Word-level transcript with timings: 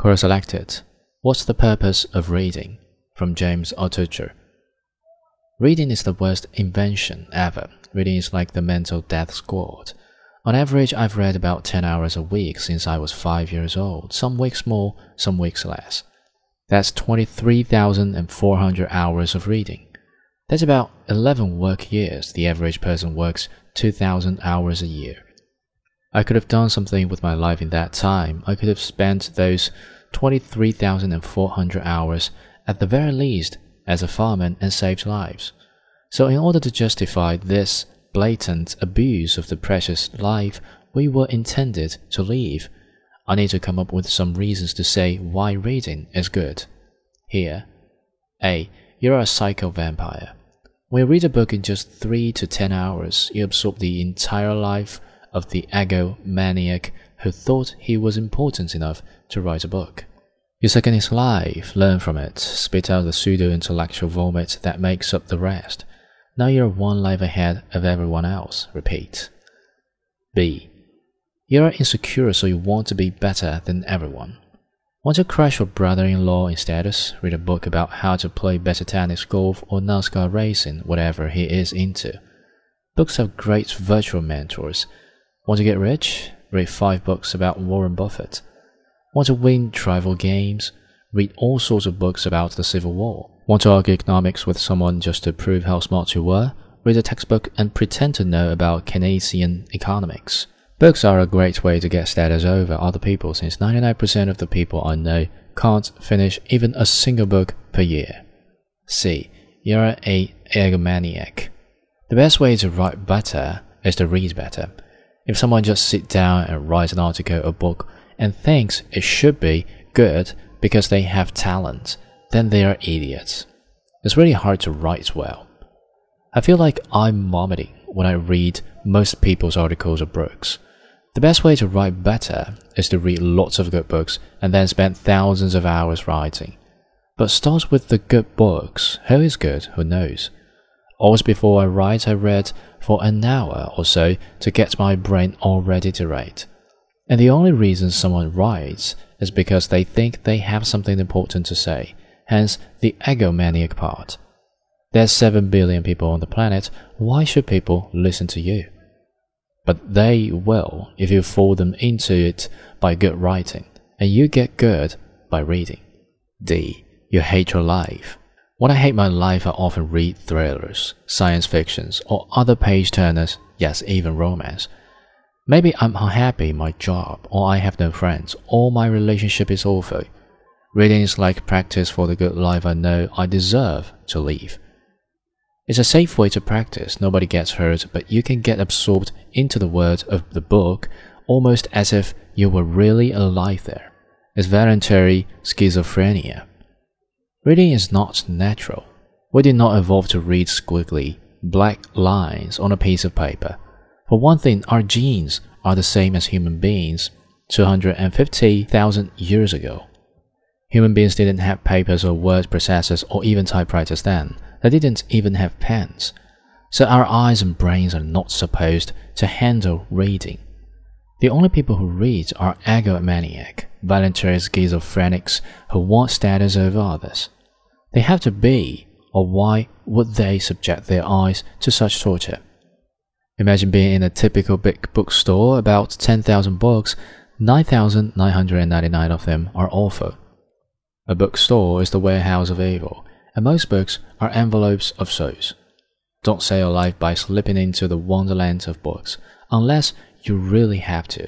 Quora 0.00 0.18
selected 0.18 0.80
What's 1.20 1.44
the 1.44 1.52
purpose 1.52 2.06
of 2.14 2.30
reading? 2.30 2.78
from 3.14 3.34
James 3.34 3.74
Altucher. 3.76 4.30
Reading 5.58 5.90
is 5.90 6.04
the 6.04 6.14
worst 6.14 6.46
invention 6.54 7.26
ever. 7.34 7.68
Reading 7.92 8.16
is 8.16 8.32
like 8.32 8.52
the 8.52 8.62
mental 8.62 9.02
death 9.02 9.34
squad. 9.34 9.92
On 10.46 10.54
average, 10.54 10.94
I've 10.94 11.18
read 11.18 11.36
about 11.36 11.64
10 11.64 11.84
hours 11.84 12.16
a 12.16 12.22
week 12.22 12.60
since 12.60 12.86
I 12.86 12.96
was 12.96 13.12
5 13.12 13.52
years 13.52 13.76
old, 13.76 14.14
some 14.14 14.38
weeks 14.38 14.66
more, 14.66 14.94
some 15.16 15.36
weeks 15.36 15.66
less. 15.66 16.02
That's 16.70 16.90
23,400 16.92 18.88
hours 18.90 19.34
of 19.34 19.46
reading. 19.46 19.86
That's 20.48 20.62
about 20.62 20.92
11 21.10 21.58
work 21.58 21.92
years. 21.92 22.32
The 22.32 22.46
average 22.46 22.80
person 22.80 23.14
works 23.14 23.50
2,000 23.74 24.40
hours 24.42 24.80
a 24.80 24.86
year. 24.86 25.26
I 26.12 26.22
could 26.24 26.36
have 26.36 26.48
done 26.48 26.70
something 26.70 27.08
with 27.08 27.22
my 27.22 27.34
life 27.34 27.62
in 27.62 27.70
that 27.70 27.92
time. 27.92 28.42
I 28.46 28.54
could 28.56 28.68
have 28.68 28.80
spent 28.80 29.30
those 29.34 29.70
23,400 30.12 31.82
hours 31.84 32.30
at 32.66 32.80
the 32.80 32.86
very 32.86 33.12
least 33.12 33.58
as 33.86 34.02
a 34.02 34.08
fireman 34.08 34.56
and 34.60 34.72
saved 34.72 35.06
lives. 35.06 35.52
So, 36.10 36.26
in 36.26 36.38
order 36.38 36.58
to 36.60 36.70
justify 36.70 37.36
this 37.36 37.86
blatant 38.12 38.74
abuse 38.80 39.38
of 39.38 39.46
the 39.46 39.56
precious 39.56 40.10
life 40.18 40.60
we 40.92 41.06
were 41.06 41.26
intended 41.26 41.96
to 42.10 42.22
live, 42.22 42.68
I 43.28 43.36
need 43.36 43.50
to 43.50 43.60
come 43.60 43.78
up 43.78 43.92
with 43.92 44.08
some 44.08 44.34
reasons 44.34 44.74
to 44.74 44.84
say 44.84 45.16
why 45.18 45.52
reading 45.52 46.08
is 46.12 46.28
good. 46.28 46.64
Here, 47.28 47.66
A. 48.42 48.68
You're 48.98 49.18
a 49.18 49.26
psycho 49.26 49.70
vampire. 49.70 50.32
When 50.88 51.04
you 51.04 51.06
read 51.06 51.24
a 51.24 51.28
book 51.28 51.52
in 51.52 51.62
just 51.62 51.92
3 51.92 52.32
to 52.32 52.46
10 52.48 52.72
hours, 52.72 53.30
you 53.32 53.44
absorb 53.44 53.78
the 53.78 54.02
entire 54.02 54.52
life 54.52 55.00
of 55.32 55.50
the 55.50 55.68
egomaniac 55.72 56.90
who 57.18 57.30
thought 57.30 57.74
he 57.78 57.96
was 57.96 58.16
important 58.16 58.74
enough 58.74 59.02
to 59.28 59.40
write 59.40 59.64
a 59.64 59.68
book. 59.68 60.04
You 60.60 60.68
second 60.68 60.94
his 60.94 61.10
life, 61.10 61.74
learn 61.74 62.00
from 62.00 62.16
it, 62.16 62.38
spit 62.38 62.90
out 62.90 63.04
the 63.04 63.12
pseudo 63.12 63.50
intellectual 63.50 64.08
vomit 64.08 64.58
that 64.62 64.80
makes 64.80 65.14
up 65.14 65.28
the 65.28 65.38
rest. 65.38 65.84
Now 66.36 66.46
you're 66.46 66.68
one 66.68 67.02
life 67.02 67.20
ahead 67.20 67.62
of 67.72 67.84
everyone 67.84 68.24
else. 68.24 68.68
Repeat. 68.74 69.30
B. 70.34 70.70
You're 71.46 71.70
insecure, 71.70 72.32
so 72.32 72.46
you 72.46 72.58
want 72.58 72.86
to 72.88 72.94
be 72.94 73.10
better 73.10 73.62
than 73.64 73.84
everyone. 73.86 74.38
Want 75.02 75.16
to 75.16 75.24
crush 75.24 75.58
your 75.58 75.66
brother 75.66 76.04
in 76.04 76.26
law 76.26 76.46
in 76.46 76.56
status? 76.56 77.14
Read 77.22 77.32
a 77.32 77.38
book 77.38 77.66
about 77.66 77.90
how 77.90 78.16
to 78.16 78.28
play 78.28 78.58
better 78.58 78.84
tennis, 78.84 79.24
golf, 79.24 79.64
or 79.66 79.80
NASCAR 79.80 80.30
racing, 80.30 80.80
whatever 80.80 81.28
he 81.28 81.44
is 81.44 81.72
into. 81.72 82.20
Books 82.96 83.16
have 83.16 83.36
great 83.36 83.70
virtual 83.72 84.20
mentors. 84.20 84.86
Want 85.50 85.58
to 85.58 85.64
get 85.64 85.80
rich? 85.80 86.30
Read 86.52 86.68
five 86.68 87.02
books 87.02 87.34
about 87.34 87.58
Warren 87.58 87.96
Buffett. 87.96 88.40
Want 89.16 89.26
to 89.26 89.34
win 89.34 89.72
tribal 89.72 90.14
games? 90.14 90.70
Read 91.12 91.32
all 91.36 91.58
sorts 91.58 91.86
of 91.86 91.98
books 91.98 92.24
about 92.24 92.52
the 92.52 92.62
Civil 92.62 92.92
War. 92.92 93.28
Want 93.48 93.62
to 93.62 93.70
argue 93.72 93.94
economics 93.94 94.46
with 94.46 94.60
someone 94.60 95.00
just 95.00 95.24
to 95.24 95.32
prove 95.32 95.64
how 95.64 95.80
smart 95.80 96.14
you 96.14 96.22
were? 96.22 96.52
Read 96.84 96.96
a 96.96 97.02
textbook 97.02 97.48
and 97.58 97.74
pretend 97.74 98.14
to 98.14 98.24
know 98.24 98.52
about 98.52 98.86
Keynesian 98.86 99.68
economics. 99.74 100.46
Books 100.78 101.04
are 101.04 101.18
a 101.18 101.26
great 101.26 101.64
way 101.64 101.80
to 101.80 101.88
get 101.88 102.06
status 102.06 102.44
over 102.44 102.74
other 102.74 103.00
people 103.00 103.34
since 103.34 103.56
99% 103.56 104.30
of 104.30 104.38
the 104.38 104.46
people 104.46 104.84
I 104.84 104.94
know 104.94 105.26
can't 105.56 105.90
finish 106.00 106.38
even 106.46 106.76
a 106.76 106.86
single 106.86 107.26
book 107.26 107.56
per 107.72 107.82
year. 107.82 108.24
C. 108.86 109.32
You're 109.64 109.96
a 110.06 110.32
egomaniac. 110.54 111.48
The 112.08 112.14
best 112.14 112.38
way 112.38 112.54
to 112.54 112.70
write 112.70 113.04
better 113.04 113.62
is 113.82 113.96
to 113.96 114.06
read 114.06 114.36
better. 114.36 114.70
If 115.30 115.38
someone 115.38 115.62
just 115.62 115.86
sit 115.86 116.08
down 116.08 116.46
and 116.46 116.68
write 116.68 116.92
an 116.92 116.98
article 116.98 117.40
or 117.46 117.52
book 117.52 117.86
and 118.18 118.34
thinks 118.34 118.82
it 118.90 119.04
should 119.04 119.38
be 119.38 119.64
good 119.94 120.32
because 120.60 120.88
they 120.88 121.02
have 121.02 121.32
talent, 121.32 121.98
then 122.32 122.48
they 122.48 122.64
are 122.64 122.76
idiots. 122.80 123.46
It's 124.02 124.16
really 124.16 124.32
hard 124.32 124.58
to 124.62 124.72
write 124.72 125.14
well. 125.14 125.46
I 126.34 126.40
feel 126.40 126.56
like 126.56 126.80
I'm 126.92 127.30
vomiting 127.30 127.72
when 127.86 128.08
I 128.08 128.14
read 128.14 128.60
most 128.84 129.20
people's 129.20 129.56
articles 129.56 130.02
or 130.02 130.06
books. 130.06 130.58
The 131.14 131.20
best 131.20 131.44
way 131.44 131.54
to 131.54 131.68
write 131.68 132.02
better 132.02 132.56
is 132.76 132.88
to 132.88 132.98
read 132.98 133.22
lots 133.22 133.60
of 133.60 133.70
good 133.70 133.86
books 133.86 134.18
and 134.42 134.52
then 134.52 134.66
spend 134.66 134.96
thousands 134.96 135.54
of 135.54 135.64
hours 135.64 136.08
writing. 136.08 136.56
But 137.16 137.30
start 137.30 137.70
with 137.70 137.86
the 137.86 137.98
good 137.98 138.34
books. 138.34 138.98
Who 139.06 139.20
is 139.20 139.36
good? 139.36 139.66
Who 139.76 139.84
knows? 139.84 140.30
Always 141.00 141.22
before 141.22 141.62
I 141.62 141.66
write, 141.66 142.06
I 142.06 142.12
read 142.12 142.52
for 142.78 143.02
an 143.02 143.24
hour 143.24 143.70
or 143.74 143.86
so 143.86 144.16
to 144.40 144.50
get 144.50 144.78
my 144.78 144.94
brain 144.96 145.34
all 145.40 145.62
ready 145.62 145.90
to 145.92 146.06
write. 146.06 146.44
And 147.08 147.18
the 147.18 147.30
only 147.30 147.52
reason 147.52 147.90
someone 147.90 148.34
writes 148.34 148.96
is 149.18 149.30
because 149.30 149.68
they 149.68 149.82
think 149.82 150.22
they 150.22 150.38
have 150.38 150.66
something 150.66 151.00
important 151.00 151.46
to 151.46 151.54
say, 151.54 151.94
hence 152.26 152.58
the 152.80 152.94
egomaniac 153.00 153.76
part. 153.76 154.18
There's 154.92 155.10
7 155.10 155.48
billion 155.48 155.82
people 155.82 156.10
on 156.10 156.20
the 156.20 156.26
planet, 156.26 156.70
why 156.98 157.24
should 157.24 157.46
people 157.46 157.90
listen 157.94 158.26
to 158.28 158.40
you? 158.40 158.68
But 159.64 159.94
they 159.94 160.30
will 160.30 160.92
if 160.98 161.10
you 161.10 161.22
fool 161.22 161.54
them 161.54 161.72
into 161.78 162.12
it 162.12 162.50
by 162.78 162.94
good 162.94 163.16
writing, 163.16 163.64
and 163.98 164.10
you 164.10 164.28
get 164.28 164.58
good 164.58 164.96
by 165.30 165.40
reading. 165.40 165.80
D. 166.42 166.84
You 167.08 167.22
hate 167.22 167.54
your 167.54 167.62
life. 167.62 168.18
When 168.60 168.70
I 168.70 168.74
hate 168.74 168.94
my 168.94 169.08
life, 169.08 169.46
I 169.46 169.52
often 169.52 169.88
read 169.90 170.18
thrillers, 170.18 170.92
science 171.06 171.46
fictions, 171.46 172.02
or 172.04 172.26
other 172.32 172.54
page 172.54 172.90
turners, 172.90 173.38
yes, 173.56 173.82
even 173.86 174.18
romance. 174.18 174.68
Maybe 175.46 175.74
I'm 175.80 175.96
unhappy 175.96 176.50
in 176.50 176.58
my 176.58 176.72
job, 176.72 177.26
or 177.30 177.48
I 177.48 177.56
have 177.56 177.80
no 177.80 177.90
friends, 177.90 178.36
or 178.48 178.70
my 178.70 178.86
relationship 178.86 179.50
is 179.50 179.64
awful. 179.64 180.02
Reading 180.74 181.00
is 181.00 181.18
like 181.18 181.46
practice 181.46 181.88
for 181.88 182.06
the 182.06 182.14
good 182.14 182.34
life 182.34 182.66
I 182.66 182.74
know 182.74 183.08
I 183.16 183.24
deserve 183.24 183.94
to 184.08 184.20
live. 184.20 184.58
It's 185.66 185.78
a 185.78 185.82
safe 185.82 186.18
way 186.18 186.28
to 186.28 186.40
practice, 186.42 187.00
nobody 187.00 187.24
gets 187.24 187.52
hurt, 187.52 187.86
but 187.94 188.12
you 188.12 188.22
can 188.22 188.42
get 188.42 188.60
absorbed 188.60 189.10
into 189.32 189.58
the 189.58 189.68
words 189.68 190.02
of 190.02 190.28
the 190.34 190.42
book 190.42 190.86
almost 191.26 191.66
as 191.72 191.94
if 191.94 192.12
you 192.34 192.50
were 192.50 192.62
really 192.62 193.10
alive 193.10 193.64
there. 193.64 193.90
It's 194.36 194.48
voluntary 194.48 195.26
schizophrenia. 195.42 196.46
Reading 197.42 197.72
is 197.72 197.90
not 197.90 198.28
natural. 198.28 198.84
We 199.32 199.40
did 199.40 199.54
not 199.54 199.78
evolve 199.78 200.08
to 200.08 200.20
read 200.20 200.48
squiggly, 200.48 201.16
black 201.42 201.86
lines 201.94 202.58
on 202.58 202.70
a 202.70 202.76
piece 202.76 203.02
of 203.02 203.14
paper. 203.14 203.56
For 204.10 204.20
one 204.20 204.36
thing, 204.36 204.62
our 204.68 204.82
genes 204.82 205.40
are 205.64 205.74
the 205.74 205.82
same 205.82 206.14
as 206.14 206.26
human 206.26 206.60
beings 206.60 207.10
250,000 207.48 209.10
years 209.16 209.54
ago. 209.54 209.86
Human 210.68 210.92
beings 210.92 211.14
didn't 211.14 211.38
have 211.38 211.64
papers 211.64 212.04
or 212.04 212.12
word 212.12 212.50
processors 212.50 213.04
or 213.08 213.24
even 213.24 213.46
typewriters 213.46 214.02
then. 214.02 214.36
They 214.62 214.68
didn't 214.68 215.04
even 215.08 215.34
have 215.36 215.58
pens. 215.60 216.12
So 216.70 216.84
our 216.84 217.06
eyes 217.06 217.40
and 217.40 217.56
brains 217.56 217.94
are 217.94 218.04
not 218.04 218.30
supposed 218.30 218.92
to 219.14 219.26
handle 219.26 219.86
reading. 219.90 220.40
The 221.20 221.30
only 221.30 221.48
people 221.48 221.76
who 221.76 221.86
read 221.86 222.32
are 222.36 222.56
egomaniac, 222.66 223.64
voluntary 223.82 224.36
schizophrenics 224.36 225.40
who 225.72 225.80
want 225.80 226.10
status 226.10 226.56
over 226.56 226.78
others. 226.78 227.28
They 227.92 228.00
have 228.00 228.20
to 228.20 228.30
be, 228.30 228.86
or 229.12 229.26
why 229.26 229.68
would 229.86 230.14
they 230.14 230.38
subject 230.38 230.86
their 230.86 231.06
eyes 231.06 231.42
to 231.60 231.70
such 231.70 232.02
torture? 232.02 232.38
Imagine 233.38 233.70
being 233.70 233.94
in 233.94 234.02
a 234.02 234.10
typical 234.10 234.56
big 234.56 234.92
bookstore, 234.92 235.58
about 235.58 235.90
10,000 235.90 236.58
books, 236.58 236.94
9,999 237.38 239.10
of 239.10 239.24
them 239.24 239.50
are 239.54 239.68
awful. 239.72 240.16
A 241.08 241.14
bookstore 241.14 241.80
is 241.80 241.90
the 241.90 241.98
warehouse 241.98 242.50
of 242.50 242.60
evil, 242.60 243.04
and 243.34 243.44
most 243.44 243.70
books 243.70 243.98
are 244.20 244.30
envelopes 244.30 244.92
of 244.98 245.10
souls. 245.10 245.54
Don't 246.22 246.42
save 246.42 246.60
your 246.60 246.68
life 246.68 246.98
by 246.98 247.14
slipping 247.14 247.56
into 247.56 247.88
the 247.88 247.96
wonderland 247.96 248.68
of 248.68 248.82
books, 248.82 249.16
unless 249.50 249.94
you 250.22 250.36
really 250.36 250.78
have 250.78 251.08
to. 251.08 251.26